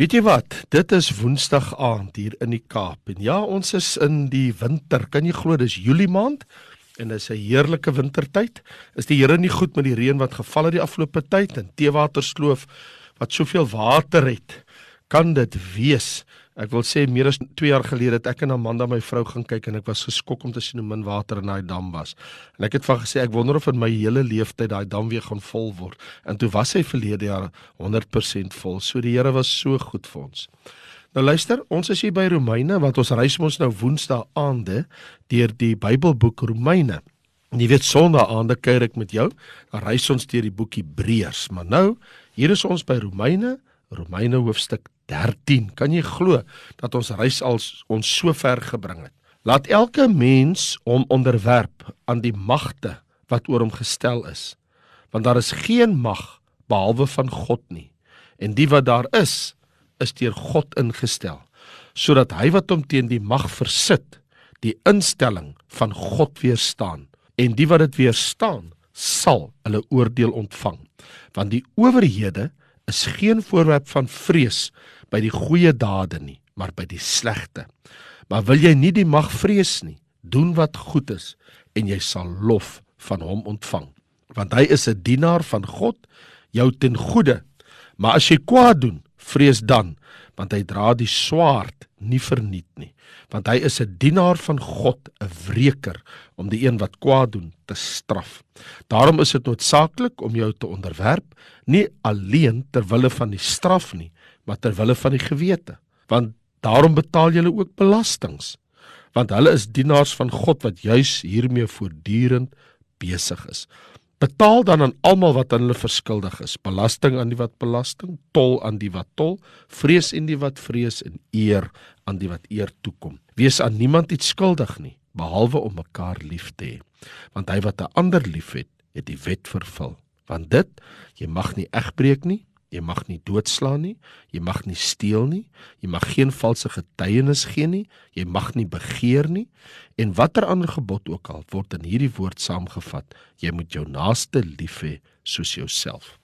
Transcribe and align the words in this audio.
Weet 0.00 0.14
jy 0.16 0.20
wat? 0.24 0.54
Dit 0.72 0.94
is 0.96 1.10
Woensdag 1.18 1.74
aand 1.76 2.16
hier 2.16 2.32
in 2.40 2.54
die 2.54 2.62
Kaap. 2.72 3.10
En 3.12 3.18
ja, 3.20 3.34
ons 3.44 3.74
is 3.76 3.98
in 4.00 4.30
die 4.32 4.48
winter. 4.56 5.02
Kan 5.12 5.26
jy 5.28 5.34
glo 5.36 5.58
dis 5.60 5.74
Julie 5.76 6.08
maand 6.08 6.46
en 6.96 7.12
dis 7.12 7.28
'n 7.28 7.36
heerlike 7.36 7.92
wintertyd. 7.92 8.62
Is 8.96 9.04
die 9.12 9.20
Here 9.20 9.36
nie 9.36 9.52
goed 9.52 9.76
met 9.76 9.84
die 9.84 9.94
reën 9.94 10.16
wat 10.16 10.40
geval 10.40 10.64
het 10.64 10.72
die 10.72 10.80
afgelope 10.80 11.20
tyd 11.28 11.58
en 11.58 11.68
teewatersloof 11.76 12.64
wat 13.18 13.32
soveel 13.32 13.68
water 13.68 14.24
het? 14.24 14.64
Kan 15.08 15.34
dit 15.34 15.54
wees 15.76 16.24
Ek 16.58 16.72
wil 16.72 16.82
sê 16.82 17.04
meer 17.06 17.28
as 17.30 17.38
2 17.38 17.70
jaar 17.70 17.84
gelede 17.86 18.18
het 18.18 18.26
ek 18.26 18.42
en 18.42 18.56
Amanda 18.56 18.88
my 18.90 18.98
vrou 19.04 19.22
gaan 19.28 19.44
kyk 19.46 19.68
en 19.70 19.78
ek 19.78 19.86
was 19.86 20.02
geskok 20.08 20.42
om 20.44 20.52
te 20.52 20.62
sien 20.64 20.80
hoe 20.82 20.88
min 20.88 21.04
water 21.06 21.38
in 21.38 21.46
daai 21.46 21.62
dam 21.62 21.92
was. 21.94 22.16
En 22.58 22.66
ek 22.66 22.80
het 22.80 22.88
van 22.88 22.98
gesê 23.04 23.22
ek 23.22 23.30
wonder 23.32 23.60
of 23.60 23.68
in 23.70 23.78
my 23.78 23.90
hele 23.92 24.24
lewe 24.26 24.50
tyd 24.50 24.72
daai 24.72 24.84
dam 24.84 25.08
weer 25.12 25.22
gaan 25.22 25.40
vol 25.40 25.70
word. 25.78 25.98
En 26.26 26.36
toe 26.36 26.50
was 26.50 26.74
hy 26.74 26.82
verlede 26.82 27.30
jaar 27.30 27.50
100% 27.78 28.56
vol. 28.58 28.80
So 28.80 29.00
die 29.00 29.14
Here 29.14 29.30
was 29.32 29.46
so 29.46 29.78
goed 29.78 30.10
vir 30.10 30.26
ons. 30.26 30.48
Nou 31.14 31.24
luister, 31.24 31.62
ons 31.70 31.90
is 31.90 32.02
hier 32.02 32.12
by 32.14 32.28
Romeine 32.30 32.76
wat 32.82 32.98
ons 32.98 33.14
reis 33.18 33.38
ons 33.38 33.58
nou 33.58 33.70
Woensdae 33.80 34.22
aande 34.38 34.84
deur 35.30 35.54
die 35.58 35.76
Bybelboek 35.78 36.44
Romeine. 36.50 37.00
En 37.50 37.58
jy 37.58 37.66
weet 37.72 37.86
Sondag 37.86 38.30
aande 38.30 38.54
kuier 38.54 38.84
ek 38.86 38.94
met 38.98 39.10
jou, 39.10 39.26
dan 39.72 39.82
reis 39.82 40.06
ons 40.10 40.26
deur 40.30 40.46
die 40.46 40.54
boek 40.54 40.78
Hebreërs, 40.78 41.48
maar 41.50 41.66
nou 41.66 41.86
hier 42.38 42.54
is 42.54 42.62
ons 42.62 42.86
by 42.86 43.00
Romeine, 43.02 43.56
Romeine 43.90 44.38
hoofstuk 44.38 44.86
13. 45.10 45.72
Kan 45.74 45.94
jy 45.94 46.02
glo 46.06 46.42
dat 46.80 46.94
ons 46.94 47.12
reis 47.18 47.40
al 47.42 47.58
ons 47.90 48.06
so 48.06 48.34
ver 48.36 48.62
gebring 48.70 49.04
het? 49.08 49.14
Laat 49.48 49.70
elke 49.72 50.06
mens 50.08 50.74
hom 50.84 51.06
onderwerp 51.08 51.88
aan 52.10 52.20
die 52.20 52.34
magte 52.36 52.98
wat 53.32 53.48
oor 53.48 53.64
hom 53.64 53.72
gestel 53.72 54.26
is. 54.28 54.54
Want 55.10 55.24
daar 55.24 55.40
is 55.40 55.52
geen 55.64 55.96
mag 55.96 56.40
behalwe 56.70 57.06
van 57.10 57.30
God 57.30 57.62
nie. 57.72 57.88
En 58.38 58.54
die 58.54 58.68
wat 58.68 58.86
daar 58.86 59.08
is, 59.16 59.54
is 60.00 60.12
deur 60.16 60.36
God 60.36 60.76
ingestel, 60.80 61.40
sodat 61.94 62.32
hy 62.36 62.50
wat 62.54 62.70
hom 62.72 62.84
teen 62.88 63.10
die 63.10 63.20
mag 63.20 63.48
versit, 63.52 64.20
die 64.64 64.76
instelling 64.88 65.54
van 65.72 65.92
God 65.96 66.40
weerstaan. 66.44 67.08
En 67.40 67.56
die 67.56 67.68
wat 67.68 67.84
dit 67.84 67.98
weerstaan, 68.04 68.72
sal 68.92 69.50
hulle 69.64 69.82
oordeel 69.88 70.32
ontvang. 70.36 70.78
Want 71.36 71.52
die 71.54 71.64
owerhede 71.80 72.50
is 72.90 73.06
geen 73.18 73.40
voorwerp 73.42 73.88
van 73.88 74.08
vrees 74.08 74.68
by 75.10 75.20
die 75.20 75.32
goeie 75.32 75.72
dade 75.72 76.20
nie, 76.22 76.40
maar 76.54 76.72
by 76.76 76.86
die 76.86 77.00
slegte. 77.02 77.66
Maar 78.30 78.46
wil 78.46 78.62
jy 78.62 78.74
nie 78.74 78.92
die 78.94 79.06
mag 79.06 79.30
vrees 79.32 79.82
nie, 79.82 79.98
doen 80.22 80.54
wat 80.54 80.76
goed 80.76 81.10
is 81.10 81.34
en 81.74 81.88
jy 81.90 81.98
sal 81.98 82.28
lof 82.40 82.80
van 83.08 83.24
hom 83.24 83.42
ontvang. 83.48 83.88
Want 84.36 84.54
hy 84.54 84.66
is 84.70 84.88
'n 84.88 85.02
dienaar 85.02 85.42
van 85.42 85.66
God, 85.66 85.96
jou 86.52 86.70
ten 86.70 86.96
goeie. 86.96 87.42
Maar 87.96 88.14
as 88.14 88.28
jy 88.30 88.38
kwaad 88.38 88.80
doen, 88.80 89.02
vrees 89.16 89.60
dan, 89.60 89.96
want 90.36 90.52
hy 90.52 90.62
dra 90.62 90.94
die 90.94 91.10
swaard 91.10 91.86
nie 92.00 92.20
verniet 92.20 92.68
nie, 92.80 92.94
want 93.30 93.46
hy 93.46 93.60
is 93.60 93.80
'n 93.80 93.96
dienaar 93.98 94.36
van 94.36 94.58
God, 94.58 94.98
'n 95.20 95.28
wreker 95.46 96.02
om 96.36 96.48
die 96.48 96.66
een 96.66 96.78
wat 96.78 96.98
kwaad 96.98 97.32
doen 97.32 97.52
te 97.66 97.74
straf. 97.74 98.42
Daarom 98.88 99.20
is 99.20 99.32
dit 99.32 99.44
noodsaaklik 99.44 100.22
om 100.22 100.34
jou 100.34 100.52
te 100.52 100.66
onderwerp, 100.66 101.34
nie 101.66 101.88
alleen 102.02 102.64
ter 102.70 102.84
wille 102.86 103.10
van 103.10 103.30
die 103.30 103.38
straf 103.38 103.94
nie, 103.94 104.10
maar 104.44 104.58
ter 104.58 104.74
wille 104.74 104.94
van 104.94 105.16
die 105.16 105.22
gewete, 105.22 105.78
want 106.08 106.34
daarom 106.60 106.94
betaal 106.94 107.32
julle 107.32 107.52
ook 107.52 107.74
belastings, 107.80 108.56
want 109.16 109.32
hulle 109.34 109.52
is 109.56 109.68
dienaars 109.68 110.12
van 110.14 110.30
God 110.30 110.62
wat 110.62 110.82
juis 110.84 111.20
hiermee 111.26 111.66
voortdurend 111.66 112.54
besig 113.02 113.40
is. 113.50 113.66
Betaal 114.20 114.66
dan 114.68 114.82
aan 114.84 114.92
almal 115.00 115.32
wat 115.32 115.54
aan 115.56 115.64
hulle 115.64 115.74
verskuldig 115.74 116.40
is, 116.44 116.58
belasting 116.60 117.16
aan 117.18 117.30
die 117.32 117.38
wat 117.40 117.54
belasting, 117.62 118.18
tol 118.36 118.58
aan 118.66 118.76
die 118.78 118.90
wat 118.92 119.08
tol, 119.16 119.38
vrees 119.72 120.12
en 120.12 120.28
die 120.28 120.36
wat 120.38 120.60
vrees 120.60 121.00
en 121.06 121.16
eer 121.32 121.70
aan 122.04 122.20
die 122.20 122.28
wat 122.28 122.44
eer 122.52 122.68
toekom. 122.84 123.16
Wees 123.40 123.62
aan 123.64 123.78
niemand 123.80 124.12
iets 124.12 124.34
skuldig 124.34 124.76
nie, 124.78 124.98
behalwe 125.16 125.64
om 125.64 125.78
mekaar 125.80 126.20
lief 126.20 126.52
te 126.60 126.74
hê. 126.74 127.08
Want 127.32 127.48
hy 127.48 127.60
wat 127.64 127.80
'n 127.80 127.88
ander 127.96 128.20
liefhet, 128.20 128.68
het 128.92 129.06
die 129.06 129.18
wet 129.24 129.48
vervul. 129.48 129.96
Want 130.28 130.50
dit, 130.50 130.68
jy 131.16 131.26
mag 131.26 131.56
nie 131.56 131.68
egbreek 131.72 132.24
nie, 132.24 132.44
Jy 132.70 132.80
mag 132.86 133.02
nie 133.08 133.18
doodslaan 133.26 133.82
nie, 133.82 133.96
jy 134.30 134.40
mag 134.46 134.62
nie 134.66 134.78
steel 134.78 135.26
nie, 135.26 135.42
jy 135.82 135.90
mag 135.90 136.04
geen 136.12 136.30
valse 136.30 136.70
getuienis 136.70 137.44
gee 137.50 137.66
nie, 137.66 137.82
jy 138.14 138.24
mag 138.24 138.52
nie 138.54 138.66
begeer 138.70 139.26
nie 139.30 139.48
en 139.98 140.14
watter 140.14 140.46
ander 140.46 140.70
gebod 140.70 141.10
ook 141.10 141.32
al 141.34 141.42
word 141.50 141.74
in 141.74 141.88
hierdie 141.88 142.12
woord 142.16 142.38
saamgevat, 142.40 143.10
jy 143.42 143.50
moet 143.52 143.74
jou 143.74 143.82
naaste 143.90 144.44
lief 144.46 144.80
hê 144.86 145.00
soos 145.26 145.56
jouself. 145.58 146.14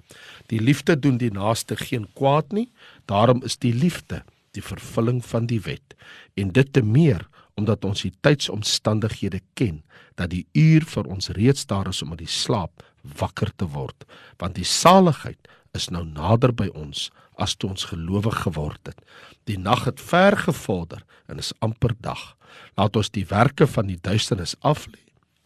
Die 0.51 0.62
liefde 0.62 0.95
doen 0.95 1.19
die 1.19 1.33
naaste 1.35 1.77
geen 1.77 2.06
kwaad 2.15 2.55
nie, 2.55 2.71
daarom 3.11 3.43
is 3.43 3.59
die 3.59 3.75
liefde 3.75 4.23
die 4.56 4.65
vervulling 4.65 5.21
van 5.27 5.49
die 5.51 5.61
wet 5.67 5.97
en 6.39 6.53
dit 6.55 6.71
te 6.73 6.83
meer 6.83 7.27
omdat 7.56 7.84
ons 7.89 8.05
die 8.05 8.15
tydsomstandighede 8.25 9.41
ken 9.55 9.83
dat 10.15 10.31
die 10.33 10.47
uur 10.53 10.84
vir 10.84 11.09
ons 11.12 11.33
reeds 11.37 11.67
daar 11.67 11.89
is 11.89 12.03
om 12.05 12.12
uit 12.15 12.25
die 12.25 12.33
slaap 12.33 12.84
wakker 13.21 13.53
te 13.56 13.69
word 13.72 14.06
want 14.41 14.59
die 14.59 14.69
saligheid 14.69 15.49
is 15.77 15.91
nou 15.93 16.05
nader 16.05 16.55
by 16.56 16.69
ons 16.75 17.11
as 17.37 17.55
toe 17.56 17.71
ons 17.71 17.89
gelowig 17.91 18.37
geword 18.47 18.89
het. 18.89 19.00
Die 19.49 19.59
nag 19.61 19.84
het 19.84 20.00
ver 20.00 20.37
gevorder 20.47 21.03
en 21.28 21.43
is 21.43 21.53
amper 21.65 21.94
dag. 22.00 22.34
Laat 22.81 22.97
ons 22.97 23.12
die 23.12 23.27
werke 23.28 23.69
van 23.69 23.91
die 23.91 24.00
duisternis 24.00 24.56
aflê 24.65 25.03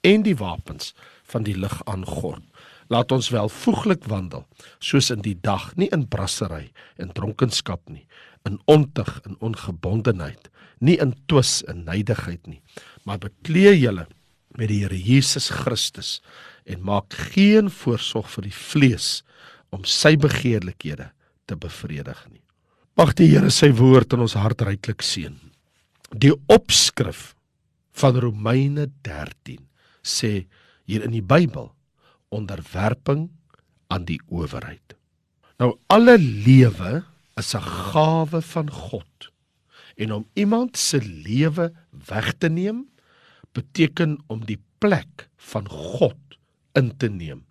en 0.07 0.23
die 0.25 0.37
wapens 0.39 0.95
van 1.33 1.45
die 1.45 1.57
lig 1.59 1.75
aangord. 1.91 2.45
Laat 2.91 3.13
ons 3.15 3.31
welvoeglik 3.31 4.09
wandel 4.11 4.47
soos 4.83 5.13
in 5.15 5.23
die 5.23 5.37
dag, 5.39 5.71
nie 5.79 5.89
in 5.95 6.09
brassery 6.11 6.73
en 6.99 7.13
dronkenskap 7.15 7.85
nie, 7.87 8.07
in 8.49 8.59
ontug 8.71 9.21
en 9.29 9.37
ongebondenheid, 9.39 10.49
nie 10.83 10.97
in 10.99 11.15
twis 11.31 11.61
en 11.71 11.85
nydigheid 11.87 12.43
nie, 12.51 12.59
maar 13.07 13.21
bekleë 13.23 13.77
julle 13.79 14.09
met 14.59 14.73
die 14.73 14.81
Here 14.83 14.99
Jesus 14.99 15.51
Christus 15.55 16.19
en 16.67 16.83
maak 16.83 17.15
geen 17.31 17.71
voorsorg 17.71 18.31
vir 18.35 18.49
die 18.49 18.57
vlees 18.57 19.11
om 19.71 19.87
sy 19.87 20.17
begeerlikhede 20.19 21.13
te 21.47 21.59
bevredig 21.59 22.19
nie. 22.31 22.43
Mag 22.99 23.15
die 23.19 23.31
Here 23.31 23.53
sy 23.55 23.71
woord 23.77 24.17
in 24.17 24.25
ons 24.27 24.35
hart 24.39 24.65
ryklik 24.67 25.05
seën. 25.07 25.37
Die 26.11 26.35
opskrif 26.51 27.37
van 27.95 28.19
Romeine 28.19 28.89
13 29.07 29.63
sê 30.03 30.49
hier 30.91 31.05
in 31.07 31.15
die 31.15 31.23
Bybel 31.23 31.71
onderwerping 32.31 33.29
aan 33.91 34.07
die 34.09 34.21
owerheid. 34.31 34.97
Nou 35.61 35.75
alle 35.93 36.17
lewe 36.19 37.05
is 37.37 37.55
'n 37.55 37.67
gawe 37.93 38.41
van 38.43 38.71
God. 38.71 39.31
En 39.97 40.13
om 40.13 40.27
iemand 40.33 40.77
se 40.77 41.03
lewe 41.03 41.73
weg 42.07 42.33
te 42.39 42.49
neem 42.49 42.89
beteken 43.53 44.19
om 44.27 44.45
die 44.45 44.61
plek 44.79 45.29
van 45.37 45.69
God 45.69 46.17
in 46.73 46.97
te 46.97 47.09
neem. 47.09 47.45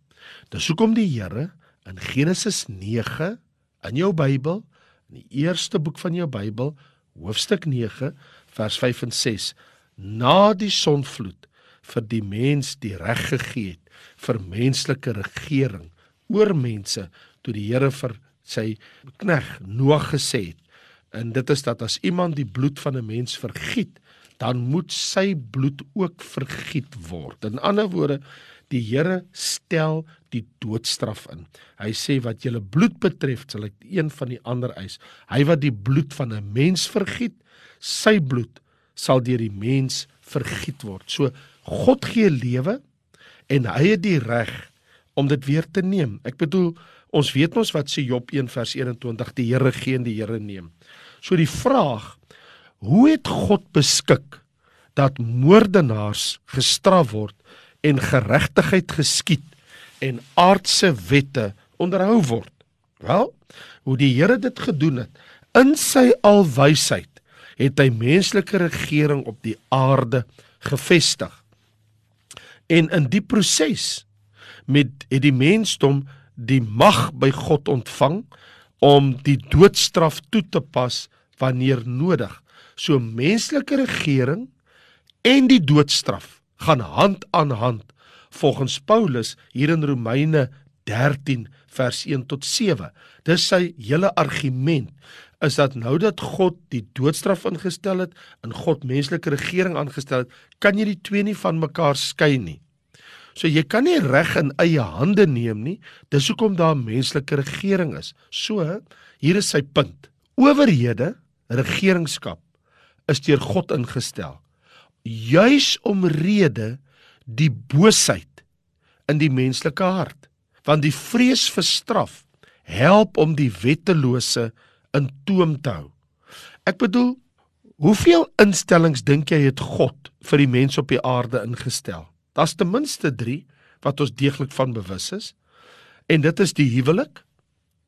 Dis 0.50 0.68
hoekom 0.68 0.94
die 0.94 1.08
Here 1.20 1.52
in 1.84 2.00
Genesis 2.00 2.66
9 2.68 3.40
in 3.82 3.96
jou 3.96 4.14
Bybel, 4.14 4.64
in 5.10 5.22
die 5.22 5.44
eerste 5.46 5.80
boek 5.80 6.00
van 6.00 6.14
jou 6.14 6.28
Bybel, 6.28 6.76
hoofstuk 7.20 7.66
9 7.66 8.18
vers 8.46 8.78
5 8.78 9.02
en 9.02 9.12
6, 9.12 9.54
na 9.96 10.54
die 10.54 10.72
sonvloed 10.72 11.49
vir 11.90 12.06
die 12.08 12.24
mens 12.24 12.76
die 12.84 12.96
reg 12.98 13.30
gegee 13.34 13.76
het 13.76 13.94
vir 14.26 14.40
menslike 14.40 15.14
regering 15.18 15.90
oor 16.30 16.54
mense 16.54 17.10
toe 17.44 17.54
die 17.54 17.68
Here 17.72 17.92
vir 17.92 18.18
sy 18.44 18.78
knegg 19.22 19.60
Noag 19.66 20.12
gesê 20.14 20.44
het 20.52 21.20
en 21.20 21.34
dit 21.34 21.50
is 21.50 21.66
dat 21.66 21.82
as 21.82 21.98
iemand 22.06 22.38
die 22.38 22.46
bloed 22.46 22.80
van 22.80 22.98
'n 22.98 23.06
mens 23.06 23.38
vergiet 23.38 24.00
dan 24.40 24.62
moet 24.72 24.94
sy 24.96 25.34
bloed 25.36 25.84
ook 26.00 26.24
vergiet 26.24 26.96
word. 27.10 27.44
In 27.46 27.60
ander 27.60 27.90
woorde, 27.92 28.20
die 28.72 28.82
Here 28.86 29.24
stel 29.36 30.06
die 30.34 30.46
doodstraf 30.64 31.26
in. 31.34 31.46
Hy 31.82 31.92
sê 31.98 32.20
wat 32.24 32.46
julle 32.46 32.62
bloed 32.62 33.00
betref, 33.04 33.44
sal 33.52 33.68
ek 33.68 33.76
een 33.84 34.12
van 34.14 34.32
die 34.32 34.40
ander 34.48 34.74
eis. 34.80 35.00
Hy 35.32 35.44
wat 35.50 35.64
die 35.66 35.74
bloed 35.74 36.16
van 36.16 36.34
'n 36.34 36.54
mens 36.54 36.88
vergiet, 36.88 37.36
sy 37.80 38.20
bloed 38.20 38.62
sal 38.96 39.20
deur 39.20 39.40
die 39.40 39.52
mens 39.52 40.08
vergiet 40.22 40.84
word. 40.84 41.04
So 41.08 41.32
God 41.70 42.08
gee 42.10 42.30
lewe 42.34 42.80
en 43.50 43.68
hy 43.70 43.94
het 43.94 44.04
die 44.04 44.20
reg 44.22 44.52
om 45.20 45.30
dit 45.30 45.44
weer 45.46 45.68
te 45.70 45.84
neem. 45.86 46.18
Ek 46.28 46.40
bedoel, 46.42 46.72
ons 47.16 47.32
weet 47.36 47.56
mos 47.58 47.74
wat 47.76 47.92
sê 47.92 48.04
Job 48.06 48.32
1 48.34 48.50
vers 48.54 48.76
21, 48.78 49.34
die 49.38 49.48
Here 49.52 49.72
gee 49.76 49.98
en 50.00 50.06
die 50.08 50.18
Here 50.18 50.40
neem. 50.40 50.70
So 51.22 51.38
die 51.38 51.50
vraag, 51.50 52.16
hoe 52.86 53.10
het 53.12 53.28
God 53.28 53.66
beskik 53.76 54.40
dat 54.98 55.20
moordenaars 55.20 56.40
gestraf 56.52 57.12
word 57.14 57.36
en 57.86 58.00
geregtigheid 58.04 58.92
geskied 59.00 59.46
en 60.04 60.22
aardse 60.40 60.92
wette 61.10 61.52
onderhou 61.80 62.20
word. 62.30 62.54
Wel, 63.04 63.30
hoe 63.88 63.98
die 64.00 64.12
Here 64.16 64.40
dit 64.40 64.60
gedoen 64.60 65.04
het, 65.06 65.12
in 65.58 65.76
sy 65.80 66.10
alwysheid 66.28 67.22
het 67.60 67.80
hy 67.82 67.90
menslike 67.92 68.60
regering 68.62 69.26
op 69.28 69.40
die 69.44 69.58
aarde 69.76 70.24
gevestig. 70.64 71.34
En 72.70 72.90
in 72.94 73.10
die 73.10 73.22
proses 73.22 74.06
met 74.70 75.06
het 75.10 75.24
die 75.26 75.34
mensdom 75.34 76.04
die 76.36 76.62
mag 76.62 77.10
by 77.20 77.32
God 77.36 77.68
ontvang 77.68 78.22
om 78.86 79.12
die 79.26 79.38
doodstraf 79.52 80.22
toe 80.32 80.44
te 80.54 80.62
pas 80.62 81.08
wanneer 81.42 81.82
nodig. 81.86 82.32
So 82.80 83.00
menslike 83.00 83.82
regering 83.82 84.48
en 85.28 85.50
die 85.52 85.60
doodstraf 85.60 86.40
gaan 86.64 86.84
hand 86.84 87.26
aan 87.36 87.52
hand 87.52 87.84
volgens 88.30 88.78
Paulus 88.80 89.36
hier 89.52 89.74
in 89.74 89.84
Romeine 89.84 90.50
13 90.88 91.48
vers 91.68 92.06
1 92.06 92.26
tot 92.30 92.46
7. 92.46 92.92
Dis 93.28 93.48
sy 93.50 93.74
hele 93.78 94.12
argument 94.16 94.92
is 95.46 95.56
dat 95.56 95.76
nou 95.80 95.98
dat 96.02 96.20
God 96.20 96.58
die 96.74 96.84
doodstraf 96.98 97.46
ingestel 97.48 98.04
het 98.04 98.16
en 98.44 98.54
God 98.56 98.84
menslike 98.88 99.32
regering 99.32 99.78
aangestel 99.80 100.26
het, 100.26 100.34
kan 100.60 100.80
jy 100.80 100.90
die 100.92 101.00
twee 101.04 101.24
nie 101.24 101.38
van 101.38 101.62
mekaar 101.62 101.96
skei 102.00 102.38
nie. 102.38 102.60
So 103.40 103.48
jy 103.48 103.64
kan 103.64 103.86
nie 103.88 104.00
reg 104.04 104.34
in 104.40 104.52
eie 104.60 104.84
hande 104.84 105.24
neem 105.30 105.64
nie. 105.64 105.78
Dis 106.12 106.28
hoekom 106.28 106.58
daar 106.60 106.76
'n 106.76 106.84
menslike 106.84 107.36
regering 107.36 107.96
is. 107.98 108.14
So, 108.32 108.82
hier 109.20 109.36
is 109.36 109.50
sy 109.50 109.62
punt. 109.62 110.10
Owerhede, 110.36 111.16
regeringskap 111.48 112.40
is 113.08 113.22
deur 113.22 113.40
God 113.40 113.72
ingestel. 113.72 114.42
Juis 115.04 115.78
omrede 115.82 116.80
die 117.26 117.50
boosheid 117.50 118.44
in 119.08 119.18
die 119.18 119.30
menslike 119.30 119.84
hart. 119.84 120.30
Want 120.66 120.82
die 120.82 120.94
vrees 120.94 121.50
vir 121.50 121.64
straf 121.64 122.26
help 122.64 123.18
om 123.18 123.36
die 123.36 123.52
wettelose 123.52 124.52
in 124.98 125.10
toom 125.26 125.58
te 125.62 125.70
hou. 125.70 125.88
Ek 126.70 126.80
bedoel, 126.82 127.16
hoeveel 127.82 128.28
instellings 128.42 129.04
dink 129.08 129.32
jy 129.32 129.42
het 129.48 129.64
God 129.64 130.12
vir 130.26 130.44
die 130.44 130.52
mens 130.52 130.78
op 130.82 130.90
die 130.92 131.02
aarde 131.06 131.42
ingestel? 131.46 132.08
Daar's 132.38 132.56
ten 132.56 132.72
minste 132.72 133.12
3 133.16 133.42
wat 133.86 134.02
ons 134.04 134.14
deeglik 134.16 134.52
van 134.56 134.74
bewus 134.76 135.12
is. 135.16 135.34
En 136.10 136.22
dit 136.22 136.40
is 136.40 136.54
die 136.58 136.68
huwelik, 136.74 137.24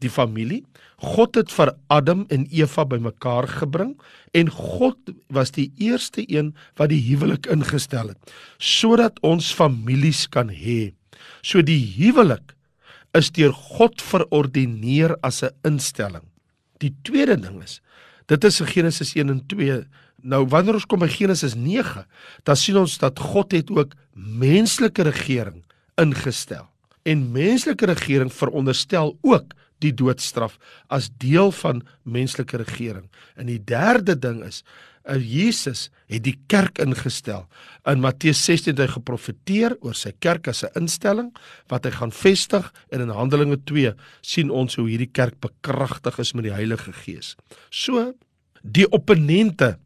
die 0.01 0.09
familie. 0.09 0.63
God 1.01 1.37
het 1.37 1.51
vir 1.53 1.73
Adam 1.89 2.25
en 2.29 2.45
Eva 2.53 2.85
bymekaar 2.85 3.47
gebring 3.49 3.95
en 4.37 4.49
God 4.53 5.13
was 5.33 5.53
die 5.55 5.71
eerste 5.81 6.25
een 6.29 6.53
wat 6.77 6.91
die 6.93 7.01
huwelik 7.09 7.49
ingestel 7.49 8.13
het 8.13 8.33
sodat 8.61 9.17
ons 9.25 9.49
families 9.53 10.27
kan 10.29 10.53
hê. 10.53 10.93
So 11.41 11.65
die 11.65 11.81
huwelik 11.97 12.53
is 13.17 13.31
deur 13.33 13.53
God 13.53 14.01
verordineer 14.01 15.17
as 15.21 15.43
'n 15.43 15.53
instelling. 15.65 16.30
Die 16.81 16.93
tweede 17.05 17.37
ding 17.39 17.61
is, 17.63 17.79
dit 18.31 18.43
is 18.47 18.61
Genesis 18.73 19.13
1 19.15 19.29
en 19.29 19.41
2. 19.47 19.81
Nou 20.21 20.45
wanneer 20.49 20.77
ons 20.77 20.87
kom 20.89 21.01
by 21.01 21.09
Genesis 21.11 21.55
9, 21.57 22.05
dan 22.47 22.57
sien 22.57 22.77
ons 22.81 22.97
dat 23.01 23.19
God 23.19 23.53
het 23.55 23.71
ook 23.73 23.95
menslike 24.13 25.05
regering 25.07 25.63
ingestel. 26.01 26.67
En 27.03 27.31
menslike 27.33 27.85
regering 27.89 28.33
veronderstel 28.33 29.15
ook 29.21 29.53
die 29.81 29.93
doodstraf 29.93 30.57
as 30.89 31.09
deel 31.21 31.51
van 31.61 31.83
menslike 32.03 32.57
regering. 32.61 33.09
En 33.35 33.49
die 33.51 33.59
derde 33.59 34.15
ding 34.19 34.41
is, 34.45 34.61
uh, 35.09 35.17
Jesus 35.17 35.89
het 36.11 36.23
die 36.25 36.37
kerk 36.51 36.79
ingestel. 36.83 37.47
In 37.89 38.01
Matteus 38.03 38.43
16 38.45 38.75
het 38.75 38.83
hy 38.85 38.89
geprofeteer 38.95 39.77
oor 39.81 39.97
sy 39.97 40.13
kerk 40.19 40.47
as 40.47 40.63
'n 40.63 40.83
instelling 40.83 41.31
wat 41.69 41.85
hy 41.85 41.91
gaan 41.91 42.11
vestig 42.11 42.71
en 42.91 43.01
in 43.01 43.09
Handelinge 43.09 43.57
2 43.65 43.93
sien 44.21 44.49
ons 44.49 44.75
hoe 44.75 44.89
hierdie 44.89 45.11
kerk 45.11 45.39
bekragtig 45.39 46.19
is 46.19 46.33
met 46.33 46.43
die 46.43 46.53
Heilige 46.53 46.93
Gees. 46.93 47.35
So 47.69 48.13
die 48.61 48.87
opponente 48.89 49.77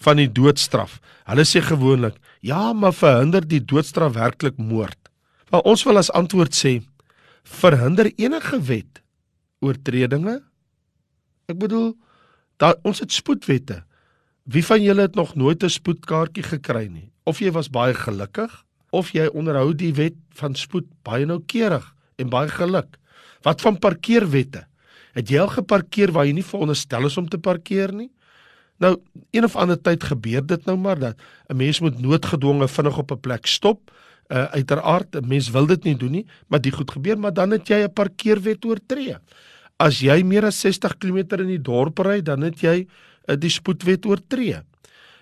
van 0.00 0.16
die 0.16 0.28
doodstraf. 0.32 1.00
Hulle 1.26 1.44
sê 1.44 1.60
gewoonlik, 1.60 2.16
ja, 2.40 2.72
maar 2.72 2.92
verhinder 2.92 3.46
die 3.46 3.64
doodstraf 3.64 4.14
werklik 4.14 4.56
moord? 4.56 4.98
Maar 5.50 5.64
ons 5.64 5.84
wil 5.84 5.98
as 5.98 6.10
antwoord 6.10 6.54
sê, 6.54 6.82
verhinder 7.42 8.10
enige 8.16 8.60
wet 8.68 9.02
oortredinge? 9.60 10.40
Ek 11.46 11.58
bedoel, 11.58 11.94
daar 12.56 12.76
ons 12.82 13.00
het 13.00 13.12
spoedwette. 13.12 13.82
Wie 14.46 14.64
van 14.64 14.82
julle 14.82 15.06
het 15.08 15.14
nog 15.14 15.34
nooit 15.34 15.62
'n 15.62 15.68
spoedkaartjie 15.68 16.42
gekry 16.42 16.86
nie? 16.86 17.10
Of 17.24 17.38
jy 17.38 17.50
was 17.50 17.70
baie 17.70 17.94
gelukkig 17.94 18.64
of 18.90 19.10
jy 19.10 19.26
onderhou 19.26 19.74
die 19.74 19.92
wet 19.94 20.14
van 20.38 20.54
spoed 20.54 20.86
baie 21.02 21.26
noukeurig 21.26 21.94
en 22.16 22.28
baie 22.28 22.48
geluk. 22.48 22.96
Wat 23.42 23.60
van 23.60 23.78
parkeerwette? 23.78 24.66
Het 25.12 25.30
jy 25.30 25.40
al 25.40 25.48
geparkeer 25.48 26.12
waar 26.12 26.26
jy 26.26 26.32
nie 26.32 26.44
veronderstel 26.44 27.06
is 27.06 27.16
om 27.16 27.28
te 27.28 27.38
parkeer 27.38 27.92
nie? 27.92 28.10
Nou, 28.78 28.96
een 29.32 29.44
of 29.44 29.56
ander 29.56 29.78
tyd 29.80 30.04
gebeur 30.04 30.44
dit 30.46 30.66
nou 30.68 30.76
maar 30.76 30.98
dat 30.98 31.16
'n 31.48 31.56
mens 31.56 31.80
moet 31.80 32.00
noodgedwonge 32.00 32.68
vinnig 32.68 32.98
op 32.98 33.10
'n 33.12 33.20
plek 33.20 33.46
stop. 33.46 33.90
Uh 34.26 34.48
uiteraard, 34.58 35.16
'n 35.16 35.28
mens 35.28 35.50
wil 35.50 35.66
dit 35.66 35.84
nie 35.84 35.96
doen 35.96 36.10
nie, 36.10 36.26
maar 36.48 36.60
dit 36.60 36.74
goed 36.74 36.90
gebeur, 36.90 37.18
maar 37.18 37.32
dan 37.32 37.50
het 37.50 37.68
jy 37.68 37.84
'n 37.84 37.92
parkeerwet 37.92 38.64
oortree. 38.64 39.16
As 39.78 40.00
jy 40.00 40.22
meer 40.22 40.44
as 40.44 40.60
60 40.60 40.98
km 40.98 41.40
in 41.40 41.46
die 41.46 41.62
dorp 41.62 41.98
ry, 41.98 42.22
dan 42.22 42.42
het 42.42 42.60
jy 42.60 42.86
uh, 43.28 43.36
die 43.36 43.50
spoedwet 43.50 44.06
oortree. 44.06 44.62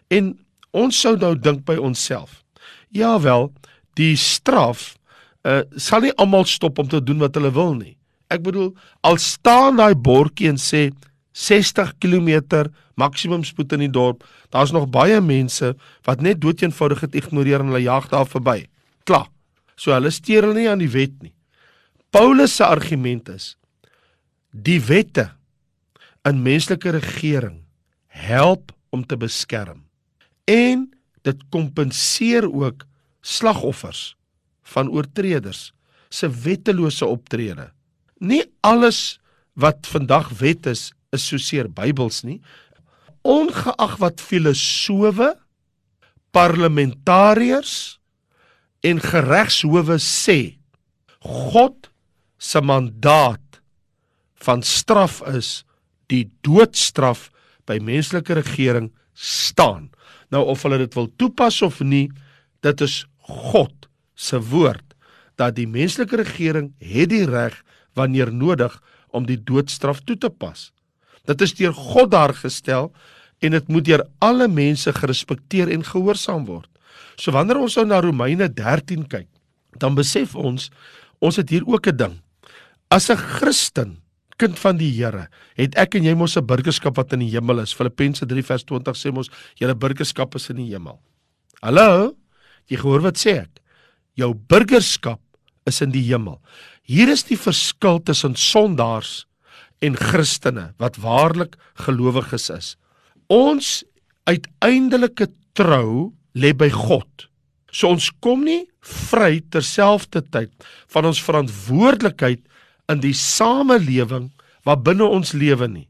En 0.09 0.39
ons 0.71 1.01
sou 1.01 1.17
nou 1.17 1.35
dink 1.39 1.65
by 1.65 1.77
onsself. 1.77 2.43
Ja 2.89 3.21
wel, 3.21 3.53
die 3.95 4.17
straf 4.17 4.97
uh, 5.45 5.63
sal 5.77 6.05
nie 6.05 6.15
almal 6.21 6.45
stop 6.45 6.79
om 6.79 6.89
te 6.89 7.03
doen 7.03 7.19
wat 7.19 7.35
hulle 7.35 7.53
wil 7.55 7.75
nie. 7.75 7.97
Ek 8.33 8.43
bedoel, 8.43 8.73
al 9.05 9.19
staan 9.21 9.77
daai 9.77 9.95
bordjie 9.95 10.49
en 10.49 10.61
sê 10.61 10.89
60 11.35 11.97
km 11.99 12.71
maksimum 12.95 13.43
spoed 13.45 13.75
in 13.75 13.85
die 13.85 13.91
dorp, 13.93 14.23
daar's 14.55 14.73
nog 14.73 14.87
baie 14.95 15.19
mense 15.21 15.73
wat 16.07 16.23
net 16.23 16.41
doeteenvoudig 16.41 17.03
dit 17.09 17.19
ignoreer 17.25 17.61
en 17.61 17.73
hulle 17.73 17.83
jag 17.83 18.09
daar 18.13 18.29
verby. 18.31 18.65
Klaar. 19.05 19.29
So 19.77 19.93
hulle 19.95 20.13
steur 20.15 20.49
hulle 20.49 20.63
nie 20.63 20.71
aan 20.71 20.83
die 20.83 20.93
wet 20.93 21.17
nie. 21.23 21.35
Paulus 22.15 22.57
se 22.59 22.67
argument 22.67 23.29
is 23.33 23.55
die 24.55 24.79
wette 24.87 25.27
in 26.29 26.45
menslike 26.45 26.93
regering 26.95 27.65
help 28.15 28.71
om 28.95 29.03
te 29.03 29.19
beskerm. 29.19 29.83
En 30.47 30.87
dit 31.27 31.41
kompenseer 31.51 32.47
ook 32.47 32.85
slagoffers 33.25 34.15
van 34.75 34.93
oortreders 34.93 35.73
se 36.09 36.29
wettelose 36.31 37.07
optrede. 37.07 37.73
Nie 38.23 38.45
alles 38.63 39.19
wat 39.59 39.89
vandag 39.91 40.31
wet 40.39 40.69
is, 40.71 40.93
is 41.15 41.27
soseer 41.27 41.67
Bybels 41.71 42.23
nie. 42.27 42.39
Ongeag 43.27 43.99
wat 44.03 44.23
filosowe, 44.23 45.33
parlementariërs 46.35 47.99
en 48.85 49.01
geregshowe 49.01 49.97
sê, 50.03 50.57
God 51.25 51.89
se 52.39 52.61
mandaat 52.61 53.61
van 54.45 54.63
straf 54.63 55.23
is 55.33 55.63
die 56.13 56.27
doodstraf 56.45 57.31
by 57.65 57.79
menslike 57.81 58.37
regering 58.37 58.91
staan. 59.17 59.89
Nou 60.29 60.45
of 60.53 60.65
hulle 60.67 60.83
dit 60.83 60.97
wil 60.99 61.09
toepas 61.17 61.63
of 61.65 61.81
nie, 61.81 62.11
dit 62.65 62.85
is 62.85 63.05
God 63.25 63.89
se 64.15 64.41
woord 64.53 64.85
dat 65.41 65.57
die 65.57 65.67
menslike 65.67 66.21
regering 66.21 66.71
het 66.79 67.11
die 67.11 67.25
reg 67.27 67.57
wanneer 67.99 68.31
nodig 68.31 68.77
om 69.15 69.25
die 69.27 69.39
doodstraf 69.39 70.03
toe 70.05 70.19
te 70.21 70.31
pas. 70.31 70.71
Dit 71.25 71.41
is 71.41 71.55
deur 71.57 71.75
God 71.75 72.13
daar 72.13 72.35
gestel 72.37 72.93
en 73.41 73.57
dit 73.57 73.69
moet 73.69 73.87
deur 73.87 74.05
alle 74.23 74.49
mense 74.49 74.93
gerespekteer 74.93 75.73
en 75.73 75.87
gehoorsaam 75.87 76.45
word. 76.47 76.69
So 77.17 77.33
wanneer 77.33 77.61
ons 77.61 77.77
nou 77.77 77.87
na 77.87 78.01
Romeine 78.01 78.49
13 78.49 79.07
kyk, 79.09 79.29
dan 79.81 79.95
besef 79.95 80.35
ons 80.35 80.71
ons 81.25 81.37
het 81.41 81.49
hier 81.51 81.65
ook 81.67 81.87
'n 81.89 81.97
ding. 81.97 82.15
As 82.91 83.11
'n 83.11 83.17
Christen 83.17 84.03
kind 84.37 84.59
van 84.59 84.77
die 84.77 84.91
Here, 84.91 85.29
het 85.57 85.77
ek 85.79 85.95
en 85.95 86.05
jy 86.05 86.15
mos 86.15 86.37
'n 86.37 86.47
burgerskap 86.47 86.97
wat 86.97 87.13
in 87.13 87.21
die 87.21 87.31
hemel 87.31 87.61
is. 87.61 87.73
Filippense 87.73 88.27
3 88.27 88.43
vers 88.43 88.65
20 88.65 88.97
sê 88.97 89.13
mos 89.13 89.31
julle 89.57 89.75
burgerskap 89.75 90.35
is 90.35 90.51
in 90.51 90.57
die 90.57 90.71
hemel. 90.71 91.01
Hallo? 91.63 92.17
Jy 92.69 92.77
gehoor 92.77 93.01
wat 93.01 93.17
sê 93.17 93.43
ek? 93.43 93.61
Jou 94.17 94.35
burgerskap 94.35 95.21
is 95.67 95.81
in 95.81 95.91
die 95.91 96.03
hemel. 96.03 96.41
Hier 96.83 97.09
is 97.09 97.25
die 97.25 97.37
verskil 97.37 98.03
tussen 98.03 98.35
sondaars 98.35 99.27
en 99.81 99.97
Christene 99.97 100.75
wat 100.79 100.97
waarlik 100.97 101.57
gelowiges 101.75 102.51
is. 102.51 102.77
Ons 103.29 103.85
uiteindelike 104.29 105.29
trou 105.55 106.13
lê 106.35 106.53
by 106.53 106.69
God. 106.71 107.29
So 107.75 107.91
ons 107.91 108.11
kom 108.23 108.45
nie 108.47 108.67
vry 108.85 109.41
terselfdertyd 109.51 110.53
van 110.95 111.09
ons 111.11 111.23
verantwoordelikheid 111.25 112.43
in 112.93 113.01
die 113.03 113.15
samelewing 113.17 114.31
wat 114.69 114.85
binne 114.87 115.07
ons 115.09 115.35
lewe 115.37 115.69
nie. 115.71 115.89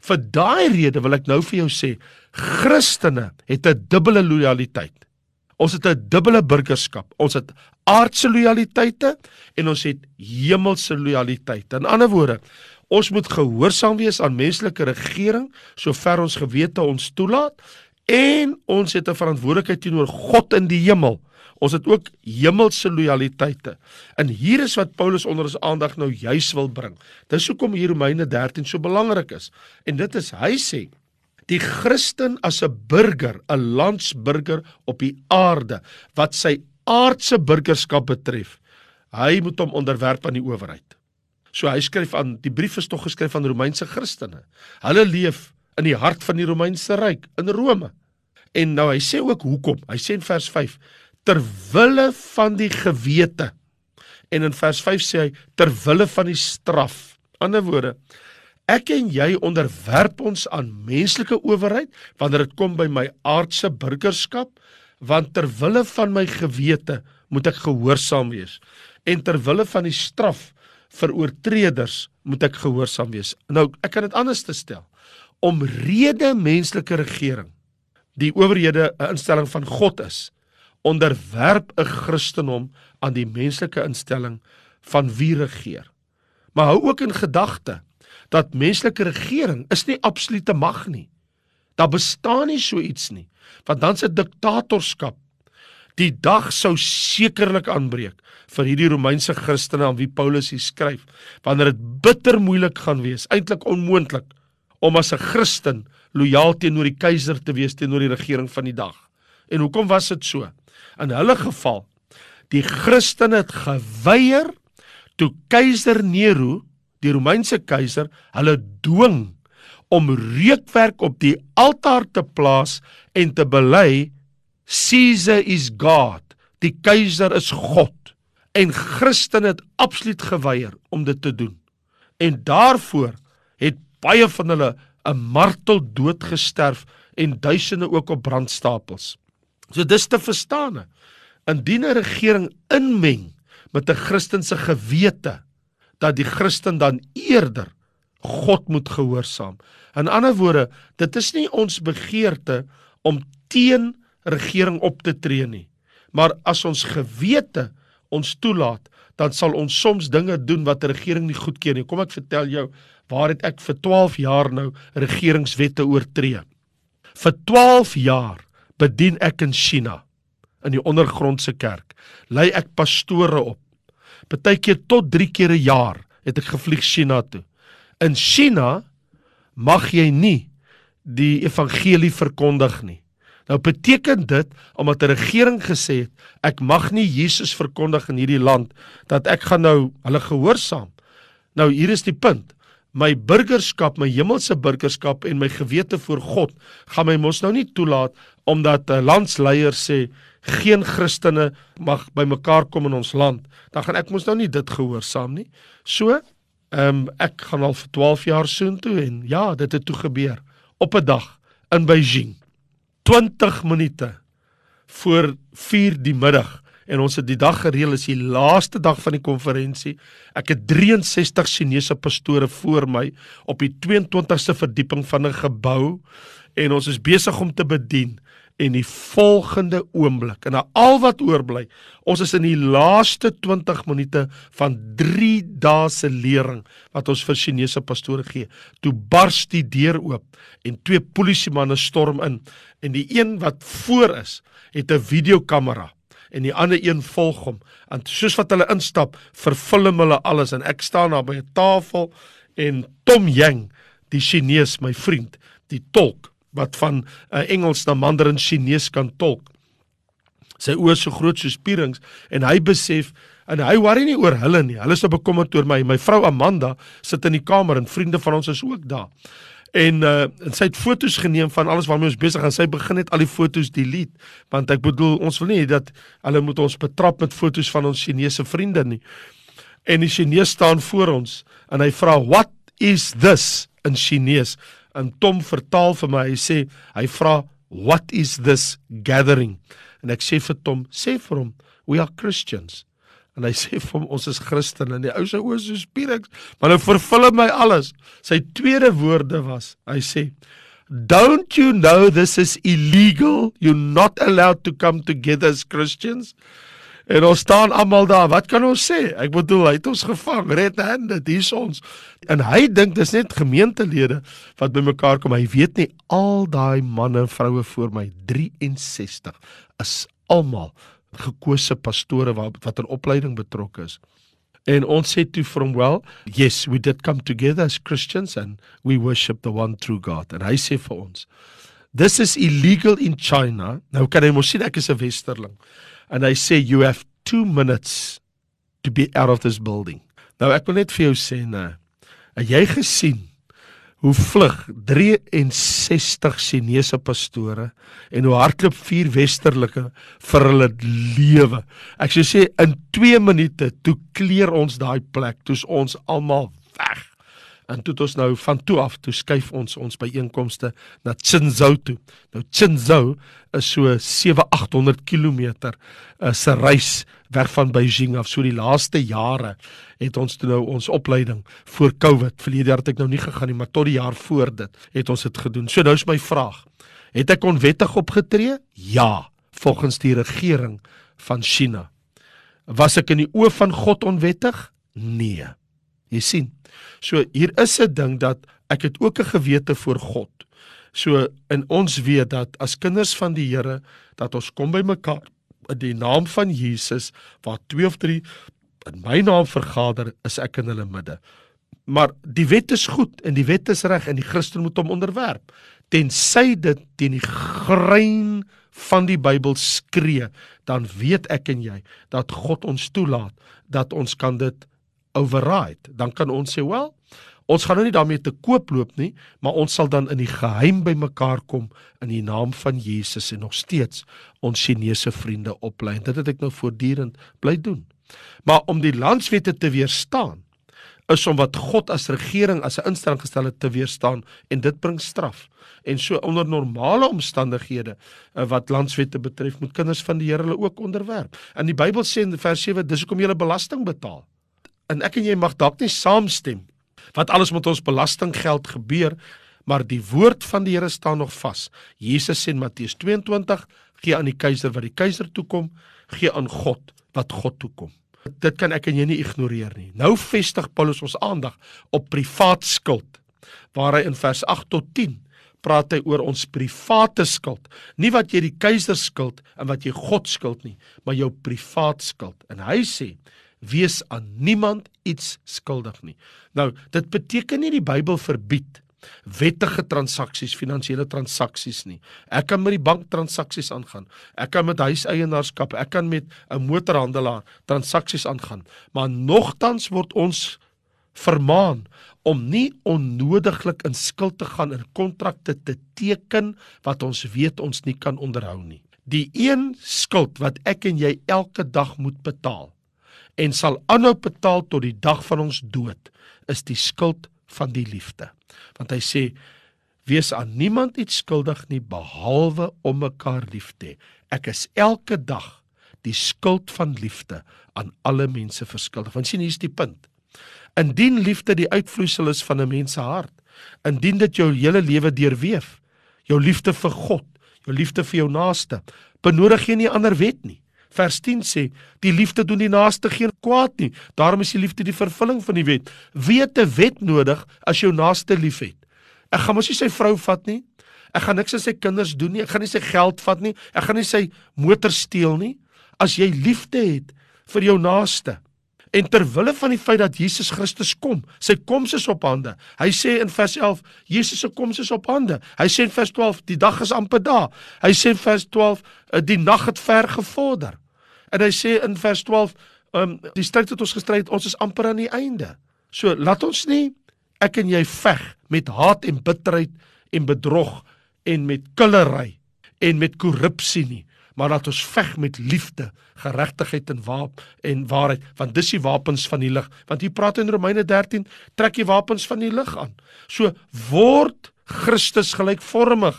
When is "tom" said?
253.04-253.28, 285.22-285.40, 290.64-290.86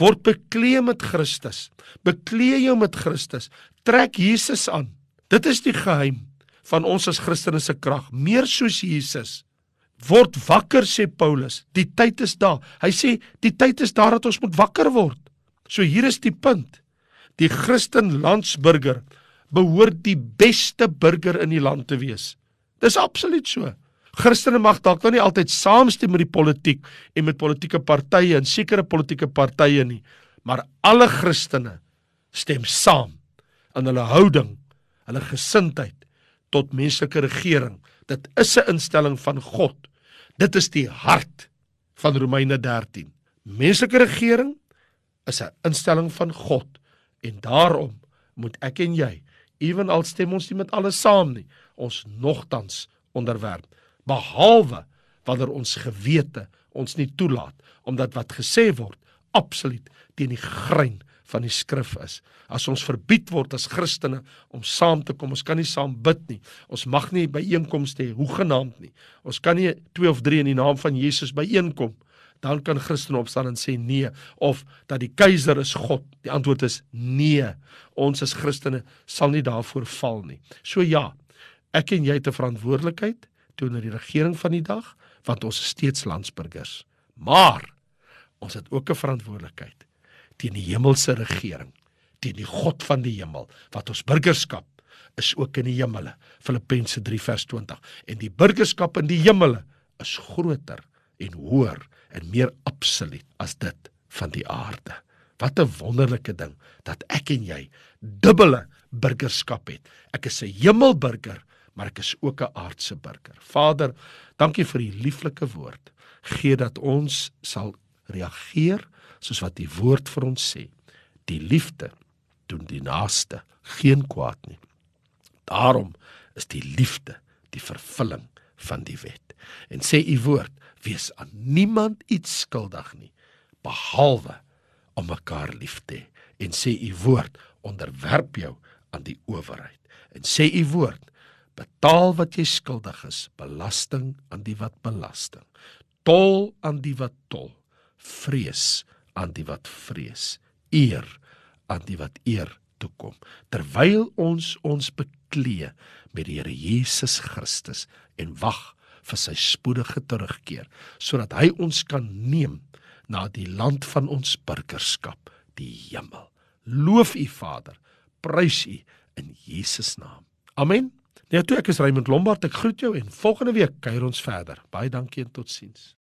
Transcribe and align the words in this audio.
Word 0.00 0.22
bekleë 0.26 0.82
met 0.84 1.02
Christus. 1.02 1.68
Bekleë 2.04 2.64
jou 2.66 2.76
met 2.78 2.96
Christus. 2.96 3.50
Trek 3.86 4.18
Jesus 4.20 4.66
aan. 4.68 4.90
Dit 5.32 5.46
is 5.46 5.62
die 5.64 5.74
geheim 5.76 6.24
van 6.66 6.86
ons 6.86 7.06
as 7.08 7.20
Christene 7.22 7.60
se 7.62 7.76
krag, 7.78 8.08
meer 8.10 8.48
soos 8.50 8.80
Jesus. 8.82 9.44
Word 10.08 10.36
wakker 10.48 10.84
sê 10.88 11.06
Paulus. 11.06 11.62
Die 11.78 11.86
tyd 11.96 12.20
is 12.24 12.34
daar. 12.36 12.58
Hy 12.82 12.90
sê 12.92 13.14
die 13.44 13.54
tyd 13.54 13.80
is 13.80 13.94
daar 13.96 14.18
dat 14.18 14.26
ons 14.28 14.40
moet 14.42 14.56
wakker 14.58 14.90
word. 14.92 15.20
So 15.70 15.86
hier 15.86 16.04
is 16.06 16.18
die 16.22 16.34
punt 16.34 16.82
die 17.40 17.48
Christen 17.52 18.20
landsburger 18.22 19.02
behoort 19.54 20.02
die 20.04 20.16
beste 20.16 20.88
burger 20.88 21.38
in 21.42 21.52
die 21.54 21.62
land 21.62 21.86
te 21.90 21.98
wees. 22.00 22.34
Dis 22.82 22.96
absoluut 23.00 23.48
so. 23.48 23.72
Christene 24.16 24.58
mag 24.62 24.80
dalk 24.84 25.02
nou 25.04 25.12
nie 25.12 25.22
altyd 25.22 25.52
saamstem 25.52 26.14
met 26.14 26.24
die 26.24 26.32
politiek 26.32 26.86
en 27.14 27.26
met 27.28 27.38
politieke 27.40 27.80
partye 27.84 28.38
en 28.38 28.48
sekere 28.48 28.84
politieke 28.84 29.28
partye 29.28 29.84
nie, 29.84 30.00
maar 30.42 30.64
alle 30.86 31.08
Christene 31.10 31.78
stem 32.32 32.64
saam 32.64 33.12
aan 33.76 33.90
hulle 33.90 34.06
houding, 34.08 34.54
hulle 35.08 35.22
gesindheid 35.28 36.06
tot 36.54 36.72
menslike 36.72 37.20
regering. 37.26 37.76
Dit 38.08 38.28
is 38.40 38.56
'n 38.56 38.70
instelling 38.72 39.18
van 39.20 39.40
God. 39.40 39.76
Dit 40.38 40.56
is 40.56 40.70
die 40.70 40.88
hart 40.88 41.48
van 41.94 42.16
Romeine 42.16 42.58
13. 42.58 43.12
Menslike 43.44 43.98
regering 43.98 44.56
is 45.26 45.42
'n 45.42 45.50
instelling 45.64 46.10
van 46.12 46.32
God 46.32 46.66
en 47.26 47.40
daarom 47.44 47.94
moet 48.34 48.56
ek 48.64 48.82
en 48.84 48.96
jy, 48.96 49.12
ewenal 49.64 50.04
stem 50.04 50.34
ons 50.36 50.50
nie 50.50 50.58
met 50.60 50.72
alles 50.76 50.98
saam 51.00 51.32
nie, 51.34 51.46
ons 51.76 52.04
nogtans 52.20 52.86
onderwerp 53.16 53.66
behalwe 54.06 54.84
wanneer 55.26 55.50
ons 55.50 55.76
gewete 55.82 56.46
ons 56.76 56.96
nie 56.98 57.08
toelaat 57.18 57.54
omdat 57.88 58.14
wat 58.16 58.36
gesê 58.38 58.68
word 58.76 58.98
absoluut 59.36 59.90
teen 60.16 60.32
die 60.32 60.40
grein 60.40 61.00
van 61.26 61.42
die 61.42 61.50
skrif 61.50 61.96
is. 62.04 62.20
As 62.46 62.68
ons 62.70 62.84
verbied 62.86 63.32
word 63.34 63.54
as 63.56 63.66
Christene 63.70 64.20
om 64.54 64.62
saam 64.62 65.02
te 65.02 65.14
kom, 65.18 65.32
ons 65.34 65.42
kan 65.46 65.58
nie 65.58 65.66
saam 65.66 65.96
bid 66.06 66.20
nie. 66.30 66.38
Ons 66.70 66.86
mag 66.86 67.08
nie 67.14 67.26
by 67.30 67.42
einkomste 67.42 68.04
hê, 68.04 68.12
hoegenaamd 68.14 68.78
nie. 68.82 68.92
Ons 69.26 69.40
kan 69.42 69.58
nie 69.58 69.72
2 69.98 70.12
of 70.12 70.22
3 70.26 70.44
in 70.44 70.52
die 70.52 70.58
naam 70.58 70.78
van 70.78 70.98
Jesus 70.98 71.34
by 71.34 71.42
einkom 71.50 71.96
dan 72.40 72.62
kan 72.62 72.80
Christene 72.80 73.18
opstaan 73.18 73.46
en 73.46 73.56
sê 73.56 73.76
nee 73.78 74.10
of 74.36 74.64
dat 74.86 75.00
die 75.00 75.12
keiser 75.14 75.58
is 75.58 75.74
God. 75.74 76.04
Die 76.22 76.32
antwoord 76.32 76.62
is 76.62 76.82
nee. 76.90 77.46
Ons 77.94 78.22
as 78.22 78.36
Christene 78.36 78.82
sal 79.06 79.30
nie 79.30 79.42
daarvoor 79.42 79.86
val 79.86 80.22
nie. 80.26 80.40
So 80.62 80.82
ja, 80.82 81.12
ek 81.72 81.92
en 81.92 82.04
jy 82.04 82.18
het 82.18 82.28
'n 82.28 82.32
verantwoordelikheid 82.32 83.28
teenoor 83.56 83.80
die 83.80 83.96
regering 83.96 84.36
van 84.36 84.52
die 84.52 84.62
dag 84.62 84.96
want 85.24 85.44
ons 85.44 85.58
is 85.58 85.68
steeds 85.74 86.04
landsburgers. 86.04 86.84
Maar 87.14 87.74
ons 88.38 88.54
het 88.54 88.70
ook 88.70 88.90
'n 88.90 88.94
verantwoordelikheid 88.94 89.86
teen 90.36 90.52
die 90.52 90.66
hemelse 90.72 91.14
regering, 91.14 91.72
teen 92.20 92.36
die 92.36 92.48
God 92.48 92.82
van 92.82 93.02
die 93.02 93.16
hemel 93.18 93.48
wat 93.70 93.88
ons 93.88 94.04
burgerskap 94.04 94.66
is 95.16 95.32
ook 95.36 95.56
in 95.56 95.64
die 95.64 95.78
hemele. 95.78 96.14
Filippense 96.44 97.00
3 97.02 97.20
vers 97.20 97.44
20. 97.44 97.80
En 98.06 98.18
die 98.18 98.30
burgerskap 98.30 98.96
in 99.00 99.06
die 99.06 99.20
hemele 99.24 99.64
is 100.02 100.16
groter 100.28 100.82
en 101.22 101.32
hoër 101.32 101.80
en 102.16 102.30
meer 102.32 102.52
absoluut 102.68 103.26
as 103.42 103.56
dit 103.60 103.90
van 104.18 104.32
die 104.34 104.46
aarde. 104.48 104.96
Wat 105.38 105.58
'n 105.60 105.68
wonderlike 105.78 106.34
ding 106.34 106.54
dat 106.84 107.04
ek 107.08 107.30
en 107.30 107.44
jy 107.44 107.68
dubbele 108.00 108.66
burgerskap 108.90 109.68
het. 109.68 109.88
Ek 110.12 110.26
is 110.26 110.42
'n 110.42 110.52
hemelburger, 110.62 111.44
maar 111.74 111.86
ek 111.86 111.98
is 111.98 112.14
ook 112.20 112.40
'n 112.40 112.54
aardse 112.54 112.96
burger. 112.96 113.36
Vader, 113.40 113.94
dankie 114.36 114.64
vir 114.64 114.80
u 114.80 114.90
lieflike 115.02 115.46
woord. 115.46 115.92
Gee 116.22 116.56
dat 116.56 116.78
ons 116.78 117.30
sal 117.42 117.74
reageer 118.06 118.88
soos 119.20 119.40
wat 119.40 119.58
u 119.58 119.68
woord 119.80 120.08
vir 120.08 120.24
ons 120.24 120.56
sê. 120.56 120.68
Die 121.24 121.40
liefde 121.40 121.90
doen 122.46 122.64
die 122.66 122.82
naaste 122.82 123.42
geen 123.62 124.06
kwaad 124.06 124.38
nie. 124.46 124.58
Daarom 125.44 125.94
is 126.34 126.46
die 126.46 126.62
liefde 126.62 127.16
die 127.50 127.62
vervulling 127.62 128.28
van 128.56 128.84
die 128.84 128.98
wet. 129.02 129.34
En 129.68 129.80
sê 129.80 130.00
u 130.06 130.20
woord, 130.20 130.52
wees 130.86 131.10
aan 131.20 131.30
niemand 131.34 132.02
iets 132.06 132.40
skuldig 132.46 132.92
nie 132.94 133.12
behalwe 133.66 134.38
om 134.96 135.10
mekaar 135.10 135.52
lief 135.58 135.80
te 135.90 136.04
en 136.42 136.54
sê 136.54 136.72
u 136.88 136.92
woord 137.02 137.38
onderwerp 137.66 138.38
jou 138.38 138.54
aan 138.94 139.04
die 139.06 139.18
owerheid. 139.26 139.80
En 140.14 140.24
sê 140.24 140.46
u 140.52 140.64
woord 140.72 141.10
betaal 141.56 142.14
wat 142.18 142.36
jy 142.38 142.44
skuldig 142.48 143.02
is 143.08 143.26
belasting 143.40 144.14
aan 144.30 144.44
die 144.46 144.56
wat 144.60 144.76
belasting. 144.86 145.44
Tol 146.06 146.52
aan 146.60 146.82
die 146.84 146.94
wat 146.98 147.16
tol 147.32 147.50
vrees 147.96 148.84
aan 149.16 149.32
die 149.36 149.46
wat 149.48 149.68
vrees 149.68 150.36
eer 150.74 151.06
aan 151.72 151.82
die 151.88 151.98
wat 151.98 152.20
eer 152.28 152.52
toe 152.78 152.92
kom 153.00 153.16
terwyl 153.50 154.10
ons 154.20 154.54
ons 154.66 154.92
beklee 154.92 155.72
met 156.12 156.28
die 156.28 156.38
Here 156.38 156.52
Jesus 156.52 157.18
Christus 157.24 157.86
en 158.20 158.36
wag 158.40 158.75
vir 159.06 159.20
sy 159.20 159.34
spoedige 159.38 160.02
terugkeer 160.10 160.66
sodat 160.98 161.36
hy 161.38 161.50
ons 161.62 161.82
kan 161.86 162.06
neem 162.06 162.60
na 163.12 163.26
die 163.32 163.46
land 163.46 163.86
van 163.86 164.08
ons 164.10 164.34
burgerskap 164.48 165.30
die 165.56 165.70
hemel. 165.90 166.26
Loof 166.66 167.14
u 167.14 167.26
Vader. 167.30 167.76
Prys 168.20 168.64
u 168.66 168.80
in 169.16 169.34
Jesus 169.46 169.94
naam. 170.02 170.24
Amen. 170.58 170.90
Net 171.30 171.38
nou 171.38 171.44
toe 171.50 171.60
ek 171.60 171.70
is 171.70 171.80
Raymond 171.82 172.10
Lombard. 172.10 172.44
Ek 172.46 172.58
groet 172.58 172.82
jou 172.82 172.92
en 172.98 173.12
volgende 173.14 173.54
week 173.54 173.78
kuier 173.84 174.04
ons 174.06 174.22
verder. 174.22 174.58
Baie 174.74 174.90
dankie 174.90 175.24
en 175.24 175.30
totsiens 175.34 175.94